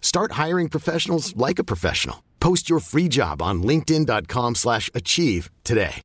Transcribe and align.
Start 0.00 0.32
hiring 0.32 0.70
professionals 0.70 1.36
like 1.36 1.58
a 1.58 1.64
professional. 1.64 2.22
Post 2.40 2.70
your 2.70 2.80
free 2.80 3.08
job 3.08 3.42
on 3.42 3.62
linkedin.com/achieve 3.62 5.50
today. 5.62 6.02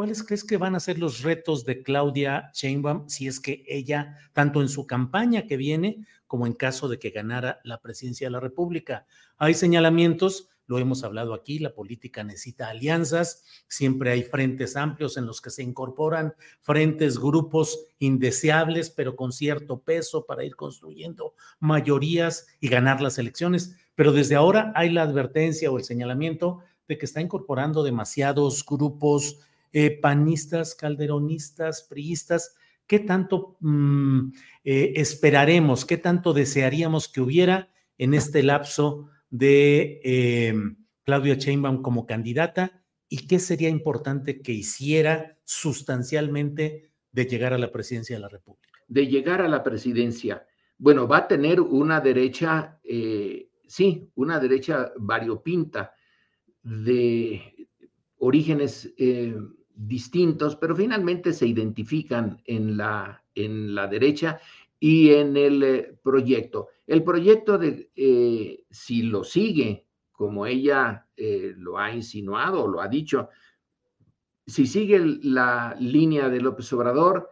¿Cuáles 0.00 0.22
crees 0.22 0.44
que 0.44 0.56
van 0.56 0.74
a 0.74 0.80
ser 0.80 0.98
los 0.98 1.20
retos 1.20 1.66
de 1.66 1.82
Claudia 1.82 2.50
Sheinbaum 2.54 3.10
si 3.10 3.26
es 3.26 3.38
que 3.38 3.64
ella, 3.68 4.16
tanto 4.32 4.62
en 4.62 4.70
su 4.70 4.86
campaña 4.86 5.46
que 5.46 5.58
viene 5.58 6.06
como 6.26 6.46
en 6.46 6.54
caso 6.54 6.88
de 6.88 6.98
que 6.98 7.10
ganara 7.10 7.60
la 7.64 7.82
presidencia 7.82 8.26
de 8.26 8.30
la 8.30 8.40
República? 8.40 9.04
Hay 9.36 9.52
señalamientos, 9.52 10.48
lo 10.70 10.78
hemos 10.78 11.02
hablado 11.02 11.34
aquí, 11.34 11.58
la 11.58 11.74
política 11.74 12.22
necesita 12.22 12.68
alianzas, 12.68 13.42
siempre 13.66 14.12
hay 14.12 14.22
frentes 14.22 14.76
amplios 14.76 15.16
en 15.16 15.26
los 15.26 15.40
que 15.40 15.50
se 15.50 15.64
incorporan 15.64 16.34
frentes, 16.60 17.18
grupos 17.18 17.86
indeseables, 17.98 18.88
pero 18.88 19.16
con 19.16 19.32
cierto 19.32 19.80
peso 19.80 20.26
para 20.26 20.44
ir 20.44 20.54
construyendo 20.54 21.34
mayorías 21.58 22.46
y 22.60 22.68
ganar 22.68 23.00
las 23.00 23.18
elecciones. 23.18 23.74
Pero 23.96 24.12
desde 24.12 24.36
ahora 24.36 24.72
hay 24.76 24.90
la 24.90 25.02
advertencia 25.02 25.72
o 25.72 25.76
el 25.76 25.82
señalamiento 25.82 26.60
de 26.86 26.98
que 26.98 27.06
está 27.06 27.20
incorporando 27.20 27.82
demasiados 27.82 28.64
grupos 28.64 29.40
eh, 29.72 29.98
panistas, 30.00 30.76
calderonistas, 30.76 31.82
priistas. 31.82 32.54
¿Qué 32.86 33.00
tanto 33.00 33.56
mm, 33.58 34.28
eh, 34.62 34.92
esperaremos, 34.94 35.84
qué 35.84 35.96
tanto 35.96 36.32
desearíamos 36.32 37.08
que 37.08 37.20
hubiera 37.20 37.70
en 37.98 38.14
este 38.14 38.44
lapso 38.44 39.10
de 39.30 40.00
eh, 40.04 40.54
Claudia 41.04 41.34
Sheinbaum 41.34 41.82
como 41.82 42.06
candidata 42.06 42.84
y 43.08 43.26
qué 43.26 43.38
sería 43.38 43.68
importante 43.68 44.42
que 44.42 44.52
hiciera 44.52 45.38
sustancialmente 45.44 46.92
de 47.12 47.24
llegar 47.26 47.52
a 47.52 47.58
la 47.58 47.72
presidencia 47.72 48.16
de 48.16 48.20
la 48.20 48.28
República? 48.28 48.70
de 48.90 49.06
llegar 49.06 49.40
a 49.40 49.48
la 49.48 49.62
presidencia. 49.62 50.44
Bueno, 50.76 51.06
va 51.06 51.18
a 51.18 51.28
tener 51.28 51.60
una 51.60 52.00
derecha, 52.00 52.80
eh, 52.82 53.48
sí, 53.66 54.10
una 54.16 54.40
derecha 54.40 54.92
variopinta 54.96 55.92
de 56.62 57.68
orígenes 58.18 58.92
eh, 58.98 59.36
distintos, 59.72 60.56
pero 60.56 60.74
finalmente 60.74 61.32
se 61.32 61.46
identifican 61.46 62.42
en 62.46 62.76
la, 62.76 63.22
en 63.36 63.76
la 63.76 63.86
derecha 63.86 64.40
y 64.80 65.10
en 65.10 65.36
el 65.36 65.62
eh, 65.62 65.98
proyecto. 66.02 66.68
El 66.86 67.04
proyecto 67.04 67.58
de, 67.58 67.90
eh, 67.94 68.64
si 68.70 69.02
lo 69.02 69.22
sigue, 69.22 69.86
como 70.10 70.46
ella 70.46 71.06
eh, 71.16 71.54
lo 71.56 71.78
ha 71.78 71.92
insinuado 71.92 72.66
lo 72.66 72.80
ha 72.80 72.88
dicho, 72.88 73.28
si 74.46 74.66
sigue 74.66 74.98
la 75.22 75.76
línea 75.78 76.28
de 76.28 76.40
López 76.40 76.72
Obrador, 76.72 77.30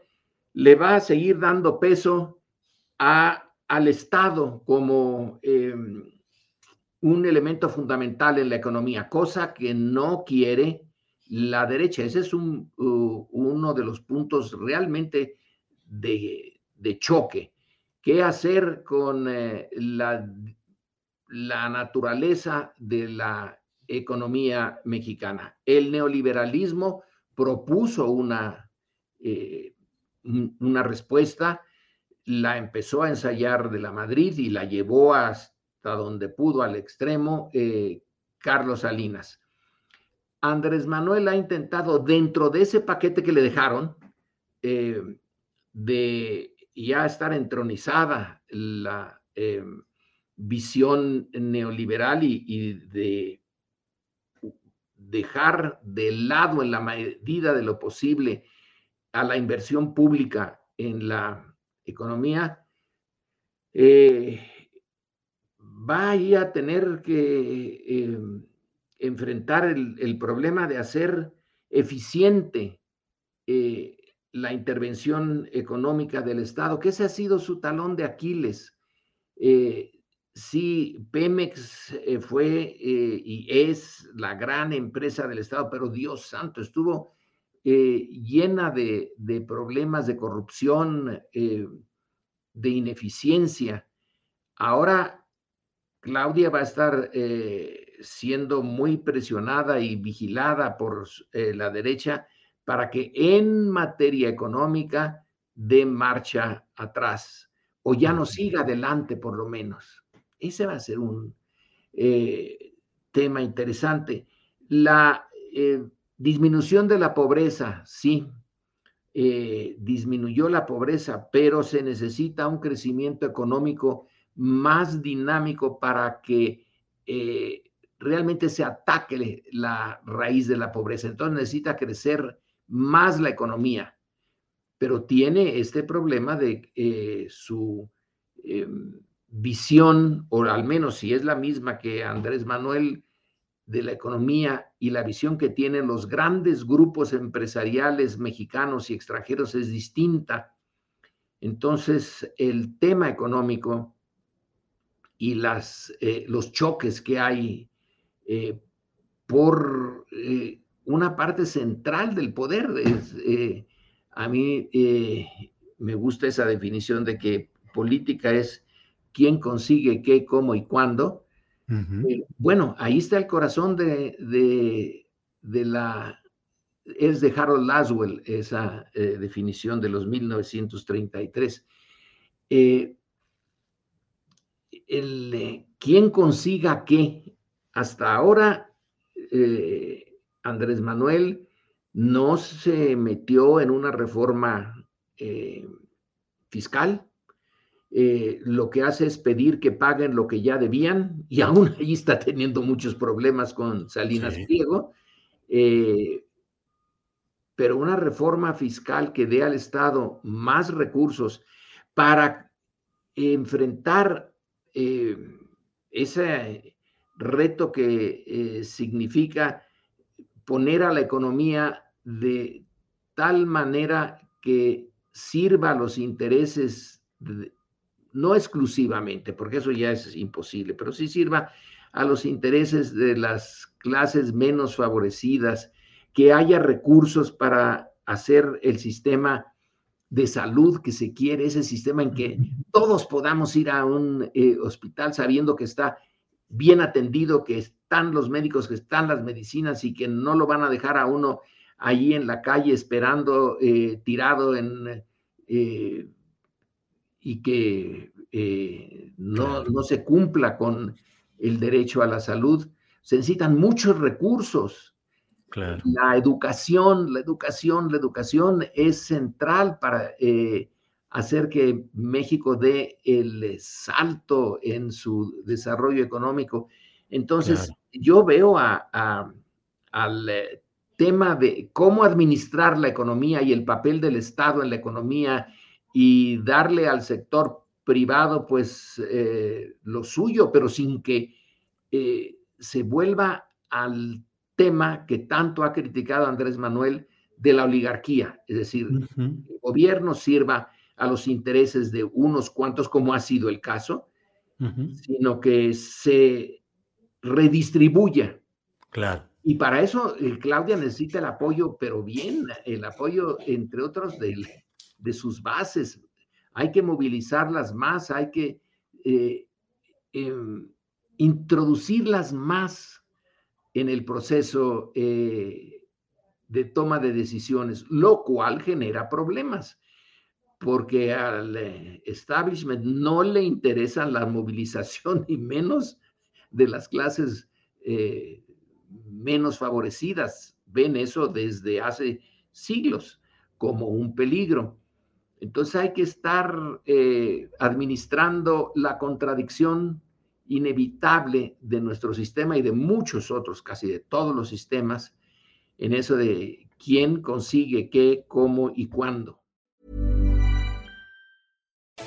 le 0.53 0.75
va 0.75 0.97
a 0.97 1.00
seguir 1.00 1.38
dando 1.38 1.81
peso 1.81 2.41
a, 2.98 3.53
al 3.66 3.88
Estado 3.88 4.62
como 4.64 5.41
eh, 5.42 5.75
un 7.00 7.26
elemento 7.26 7.69
fundamental 7.69 8.38
en 8.38 8.50
la 8.50 8.56
economía, 8.56 9.08
cosa 9.08 9.53
que 9.53 9.75
no 9.75 10.25
quiere 10.25 10.82
la 11.26 11.66
derecha. 11.66 12.04
Ese 12.04 12.20
es 12.20 12.32
un, 12.32 12.72
uno 12.76 13.75
de 13.75 13.84
los 13.84 14.00
puntos 14.00 14.53
realmente 14.58 15.37
de, 15.84 16.47
de 16.78 16.98
choque. 16.98 17.52
¿Qué 18.00 18.22
hacer 18.22 18.82
con 18.84 19.28
eh, 19.28 19.68
la, 19.72 20.26
la 21.28 21.68
naturaleza 21.68 22.72
de 22.78 23.08
la 23.08 23.60
economía 23.86 24.80
mexicana? 24.84 25.58
El 25.66 25.90
neoliberalismo 25.90 27.02
propuso 27.34 28.10
una, 28.10 28.70
eh, 29.18 29.74
un- 30.24 30.56
una 30.60 30.82
respuesta, 30.82 31.60
la 32.24 32.56
empezó 32.58 33.02
a 33.02 33.08
ensayar 33.08 33.70
de 33.70 33.80
la 33.80 33.92
Madrid 33.92 34.36
y 34.38 34.50
la 34.50 34.64
llevó 34.64 35.14
hasta 35.14 35.92
donde 35.94 36.28
pudo 36.28 36.62
al 36.62 36.76
extremo 36.76 37.50
eh, 37.52 38.02
Carlos 38.38 38.80
Salinas. 38.80 39.40
Andrés 40.40 40.86
Manuel 40.86 41.26
ha 41.26 41.34
intentado 41.34 41.98
dentro 41.98 42.48
de 42.50 42.62
ese 42.62 42.80
paquete 42.80 43.22
que 43.22 43.32
le 43.32 43.42
dejaron 43.42 43.96
de 45.72 46.54
ya 46.86 47.06
estar 47.06 47.32
entronizada 47.32 48.42
la 48.48 49.20
eh, 49.34 49.64
visión 50.36 51.28
neoliberal 51.32 52.22
y, 52.22 52.44
y 52.46 52.72
de 52.74 53.42
dejar 54.94 55.80
de 55.82 56.12
lado 56.12 56.62
en 56.62 56.70
la 56.70 56.80
medida 56.80 57.52
de 57.52 57.62
lo 57.62 57.78
posible 57.78 58.44
a 59.12 59.24
la 59.24 59.36
inversión 59.36 59.94
pública 59.94 60.60
en 60.76 61.08
la 61.08 61.56
economía, 61.84 62.64
eh, 63.72 64.40
va 65.60 66.12
a 66.12 66.52
tener 66.52 67.02
que 67.02 67.84
eh, 67.86 68.18
enfrentar 68.98 69.64
el, 69.66 69.96
el 69.98 70.18
problema 70.18 70.66
de 70.66 70.78
hacer 70.78 71.32
eficiente 71.70 72.80
eh, 73.46 73.97
la 74.32 74.52
intervención 74.52 75.48
económica 75.52 76.20
del 76.20 76.40
Estado, 76.40 76.78
que 76.78 76.90
ese 76.90 77.04
ha 77.04 77.08
sido 77.08 77.38
su 77.38 77.60
talón 77.60 77.96
de 77.96 78.04
Aquiles. 78.04 78.76
Eh, 79.36 79.92
sí, 80.38 81.08
Pemex 81.10 81.92
eh, 81.92 82.20
fue 82.20 82.76
eh, 82.78 83.22
y 83.24 83.46
es 83.50 84.08
la 84.14 84.34
gran 84.34 84.72
empresa 84.72 85.26
del 85.26 85.38
Estado, 85.38 85.68
pero 85.70 85.88
Dios 85.88 86.26
santo, 86.26 86.60
estuvo 86.60 87.16
eh, 87.64 88.08
llena 88.10 88.70
de, 88.70 89.12
de 89.16 89.40
problemas 89.40 90.06
de 90.06 90.16
corrupción, 90.16 91.20
de 91.32 92.68
ineficiencia. 92.68 93.86
Ahora 94.56 95.26
Claudia 96.00 96.50
va 96.50 96.60
a 96.60 96.62
estar 96.62 97.10
siendo 98.00 98.62
muy 98.62 98.96
presionada 98.96 99.80
y 99.80 99.96
vigilada 99.96 100.76
por 100.76 101.08
la 101.32 101.70
derecha 101.70 102.26
para 102.68 102.90
que 102.90 103.10
en 103.14 103.70
materia 103.70 104.28
económica 104.28 105.25
dé 105.54 105.87
marcha 105.87 106.66
atrás 106.76 107.50
o 107.82 107.94
ya 107.94 108.12
no 108.12 108.26
siga 108.26 108.60
adelante 108.60 109.16
por 109.16 109.38
lo 109.38 109.48
menos. 109.48 110.04
Ese 110.38 110.66
va 110.66 110.75
a 110.75 110.78
ser 110.78 110.98
un 110.98 111.34
eh, 111.94 112.75
tema 113.10 113.40
interesante. 113.40 114.26
La 114.69 115.26
eh, 115.50 115.82
disminución 116.19 116.88
de 116.88 116.98
la 116.98 117.14
pobreza, 117.14 117.82
sí, 117.87 118.28
eh, 119.14 119.75
disminuyó 119.78 120.50
la 120.50 120.66
pobreza, 120.66 121.31
pero 121.32 121.62
se 121.62 121.82
necesita 121.82 122.48
un 122.48 122.58
crecimiento 122.58 123.25
económico 123.25 124.08
más 124.34 125.00
dinámico 125.00 125.81
para 125.81 126.20
que 126.20 126.66
realmente 127.98 128.50
se 128.50 128.62
ataque 128.62 129.43
la 129.52 130.02
raíz 130.04 130.46
de 130.48 130.58
la 130.58 130.70
pobreza. 130.70 131.08
Entonces 131.08 131.34
necesita 131.34 131.75
crecer 131.75 132.38
más 132.69 133.20
la 133.20 133.31
economía, 133.31 133.97
pero 134.79 135.05
tiene 135.05 135.59
este 135.59 135.82
problema 135.82 136.37
de 136.37 136.70
eh, 136.75 137.26
su 137.29 137.91
eh, 138.44 138.69
visión, 139.29 140.26
o 140.29 140.44
al 140.44 140.65
menos 140.65 140.99
si 140.99 141.12
es 141.12 141.25
la 141.25 141.35
misma 141.35 141.79
que 141.79 142.05
Andrés 142.05 142.47
Manuel, 142.47 143.05
de 143.69 143.82
la 143.82 143.93
economía 143.93 144.73
y 144.79 144.88
la 144.91 145.03
visión 145.03 145.37
que 145.37 145.50
tienen 145.50 145.87
los 145.87 146.09
grandes 146.09 146.65
grupos 146.65 147.12
empresariales 147.12 148.19
mexicanos 148.19 148.88
y 148.88 148.94
extranjeros 148.94 149.55
es 149.55 149.70
distinta. 149.70 150.55
Entonces, 151.43 152.32
el 152.38 152.79
tema 152.79 153.11
económico 153.11 153.94
y 155.19 155.35
las, 155.35 155.93
eh, 156.00 156.25
los 156.29 156.50
choques 156.50 157.03
que 157.03 157.19
hay 157.19 157.70
eh, 158.26 158.59
por 159.26 160.06
una 160.88 161.17
parte 161.17 161.46
central 161.46 162.14
del 162.14 162.32
poder. 162.32 162.69
a 164.12 164.29
mí 164.29 164.69
me 165.79 165.94
gusta 165.94 166.26
esa 166.26 166.44
definición 166.44 167.05
de 167.05 167.19
que 167.19 167.50
política 167.73 168.32
es 168.32 168.64
quién 169.12 169.38
consigue 169.38 170.02
qué, 170.02 170.25
cómo 170.25 170.55
y 170.55 170.64
cuándo. 170.64 171.25
bueno, 172.38 172.75
ahí 172.79 172.99
está 172.99 173.19
el 173.19 173.26
corazón 173.26 173.76
de, 173.76 175.06
de, 175.43 175.64
la... 175.64 176.20
Es 176.85 177.20
de 177.20 177.32
Harold 177.37 177.67
Laswell 177.67 178.23
esa 178.25 178.87
definición 178.94 179.81
de 179.81 179.91
los 179.91 180.06
1933 180.06 181.67
el, 184.88 185.34
eh, 185.34 185.67
quién 185.79 186.11
consiga 186.11 186.84
qué. 186.84 187.37
Hasta 187.73 188.14
ahora, 188.14 188.73
eh, 189.14 190.07
Andrés 190.48 190.80
Manuel 190.80 191.48
no 191.92 192.36
se 192.36 192.96
metió 192.96 193.60
en 193.60 193.70
una 193.70 193.90
reforma 193.90 194.86
eh, 195.16 195.66
fiscal. 196.48 197.04
lo 197.90 198.68
que 198.68 198.82
hace 198.82 199.06
es 199.06 199.16
pedir 199.18 199.60
que 199.60 199.72
paguen 199.72 200.14
lo 200.14 200.26
que 200.26 200.42
ya 200.42 200.58
debían 200.58 201.24
y 201.28 201.40
aún 201.42 201.74
ahí 201.78 201.92
está 201.92 202.18
teniendo 202.18 202.62
muchos 202.62 202.94
problemas 202.94 203.54
con 203.54 203.88
Salinas 203.88 204.34
Pliego. 204.46 204.92
pero 207.54 207.76
una 207.76 207.96
reforma 207.96 208.52
fiscal 208.52 209.12
que 209.12 209.26
dé 209.26 209.42
al 209.42 209.54
Estado 209.54 210.20
más 210.22 210.72
recursos 210.72 211.42
para 211.94 212.48
enfrentar 213.16 214.32
eh, 214.72 215.16
ese 215.90 216.76
reto 217.16 217.72
que 217.72 218.22
eh, 218.26 218.64
significa 218.64 219.62
poner 220.48 220.82
a 220.82 220.94
la 220.94 221.00
economía 221.00 221.84
de 222.04 222.64
tal 223.14 223.44
manera 223.44 224.18
que 224.40 224.88
sirva 225.12 225.72
a 225.72 225.74
los 225.74 225.98
intereses, 225.98 227.02
no 228.12 228.34
exclusivamente, 228.34 229.34
porque 229.34 229.58
eso 229.58 229.72
ya 229.72 229.92
es 229.92 230.16
imposible, 230.16 230.72
pero 230.72 230.90
sí 230.90 231.06
sirva 231.06 231.50
a 231.92 232.02
los 232.02 232.24
intereses 232.24 232.94
de 232.94 233.14
las 233.14 233.66
clases 233.76 234.32
menos 234.32 234.74
favorecidas, 234.74 235.70
que 236.14 236.32
haya 236.32 236.58
recursos 236.58 237.30
para 237.30 237.90
hacer 238.06 238.58
el 238.62 238.78
sistema 238.78 239.52
de 240.08 240.26
salud 240.26 240.80
que 240.80 240.92
se 240.92 241.12
quiere, 241.12 241.44
ese 241.44 241.62
sistema 241.62 242.02
en 242.02 242.14
que 242.14 242.38
todos 242.72 243.04
podamos 243.04 243.54
ir 243.54 243.68
a 243.68 243.84
un 243.84 244.30
eh, 244.32 244.56
hospital 244.62 245.12
sabiendo 245.12 245.54
que 245.56 245.64
está 245.64 245.98
bien 246.48 246.80
atendido, 246.80 247.44
que 247.44 247.58
están 247.58 248.12
los 248.12 248.30
médicos, 248.30 248.68
que 248.68 248.74
están 248.74 249.08
las 249.08 249.22
medicinas 249.22 249.84
y 249.84 249.94
que 249.94 250.08
no 250.08 250.34
lo 250.34 250.46
van 250.46 250.62
a 250.62 250.70
dejar 250.70 250.96
a 250.96 251.06
uno 251.06 251.40
allí 251.78 252.14
en 252.14 252.26
la 252.26 252.42
calle 252.42 252.72
esperando, 252.72 253.58
eh, 253.60 254.00
tirado 254.04 254.56
en... 254.56 255.04
Eh, 255.46 256.08
y 257.20 257.42
que 257.42 258.12
no, 259.16 259.64
no 259.64 259.82
se 259.82 260.04
cumpla 260.04 260.56
con 260.56 260.94
el 261.38 261.58
derecho 261.58 262.02
a 262.02 262.06
la 262.06 262.20
salud. 262.20 262.66
Se 263.02 263.16
necesitan 263.16 263.58
muchos 263.58 263.98
recursos 263.98 264.94
la 265.56 266.16
educación, 266.16 267.12
la 267.12 267.20
educación, 267.20 267.90
la 267.90 267.98
educación 267.98 268.64
es 268.74 269.06
central 269.06 269.78
para 269.78 270.10
eh, 270.18 270.70
hacer 271.10 271.49
que 271.49 271.87
México 271.94 272.56
dé 272.56 272.99
el 273.05 273.58
salto 273.58 274.58
en 274.62 274.93
su 274.93 275.43
desarrollo 275.44 276.05
económico. 276.05 276.69
Entonces, 277.08 277.70
yo 277.93 278.25
veo 278.25 278.58
al 278.58 280.28
eh, 280.28 280.62
tema 280.96 281.34
de 281.34 281.70
cómo 281.72 282.05
administrar 282.05 282.78
la 282.78 282.88
economía 282.88 283.43
y 283.43 283.52
el 283.52 283.64
papel 283.64 284.00
del 284.00 284.16
Estado 284.16 284.62
en 284.62 284.70
la 284.70 284.76
economía 284.76 285.46
y 285.94 286.38
darle 286.43 286.87
al 286.87 287.02
sector 287.02 287.64
privado, 287.84 288.46
pues, 288.46 289.02
eh, 289.10 289.76
lo 289.84 290.05
suyo, 290.05 290.52
pero 290.52 290.69
sin 290.69 291.02
que 291.02 291.34
se 292.58 292.82
vuelva 292.82 293.49
al 293.70 294.22
tema 294.56 295.06
que 295.06 295.20
tanto 295.20 295.62
ha 295.62 295.72
criticado 295.72 296.26
Andrés 296.26 296.58
Manuel 296.58 297.06
de 297.37 297.52
la 297.52 297.64
oligarquía, 297.64 298.43
es 298.49 298.58
decir, 298.58 298.88
el 299.16 299.44
gobierno 299.62 300.12
sirva 300.12 300.72
a 300.98 301.06
los 301.06 301.28
intereses 301.28 301.90
de 301.92 302.04
unos 302.04 302.50
cuantos, 302.50 302.88
como 302.88 303.14
ha 303.14 303.20
sido 303.20 303.48
el 303.48 303.60
caso, 303.60 304.08
sino 305.06 305.40
que 305.40 305.72
se 305.72 306.62
redistribuya. 307.22 308.40
Claro. 308.90 309.28
Y 309.44 309.54
para 309.54 309.80
eso 309.80 310.16
eh, 310.16 310.38
Claudia 310.38 310.76
necesita 310.76 311.18
el 311.18 311.24
apoyo, 311.24 311.76
pero 311.78 312.02
bien, 312.02 312.46
el 312.66 312.84
apoyo, 312.84 313.38
entre 313.46 313.82
otros, 313.82 314.18
de, 314.18 314.64
de 314.98 315.12
sus 315.12 315.40
bases. 315.42 316.02
Hay 316.54 316.72
que 316.72 316.82
movilizarlas 316.82 317.72
más, 317.72 318.10
hay 318.10 318.30
que 318.30 318.60
eh, 319.04 319.46
em, 320.12 320.68
introducirlas 321.16 322.32
más 322.32 323.02
en 323.74 323.88
el 323.88 324.04
proceso 324.04 324.92
eh, 324.94 325.82
de 326.48 326.64
toma 326.64 326.98
de 326.98 327.12
decisiones, 327.12 327.84
lo 327.90 328.24
cual 328.24 328.60
genera 328.60 329.08
problemas, 329.08 329.78
porque 330.58 331.14
al 331.14 331.56
eh, 331.56 332.02
establishment 332.05 332.84
no 332.84 333.22
le 333.22 333.43
interesa 333.43 334.06
la 334.06 334.26
movilización 334.26 335.25
y 335.28 335.37
menos 335.37 335.99
de 336.50 336.69
las 336.69 336.88
clases 336.88 337.49
eh, 337.81 338.43
menos 339.06 339.58
favorecidas. 339.58 340.56
Ven 340.66 340.96
eso 340.96 341.28
desde 341.28 341.81
hace 341.81 342.20
siglos 342.52 343.20
como 343.56 343.87
un 343.88 344.14
peligro. 344.14 344.78
Entonces 345.40 345.76
hay 345.76 345.93
que 345.93 346.02
estar 346.02 346.81
administrando 347.60 348.72
la 348.75 348.99
contradicción 348.99 350.02
inevitable 350.49 351.56
de 351.60 351.81
nuestro 351.81 352.14
sistema 352.14 352.56
y 352.56 352.62
de 352.62 352.72
muchos 352.72 353.31
otros, 353.31 353.62
casi 353.62 353.87
de 353.87 354.00
todos 354.00 354.34
los 354.34 354.49
sistemas, 354.49 355.14
en 355.76 355.93
eso 355.93 356.16
de 356.16 356.69
quién 356.82 357.22
consigue 357.22 357.90
qué, 357.90 358.25
cómo 358.26 358.72
y 358.75 358.88
cuándo. 358.88 359.38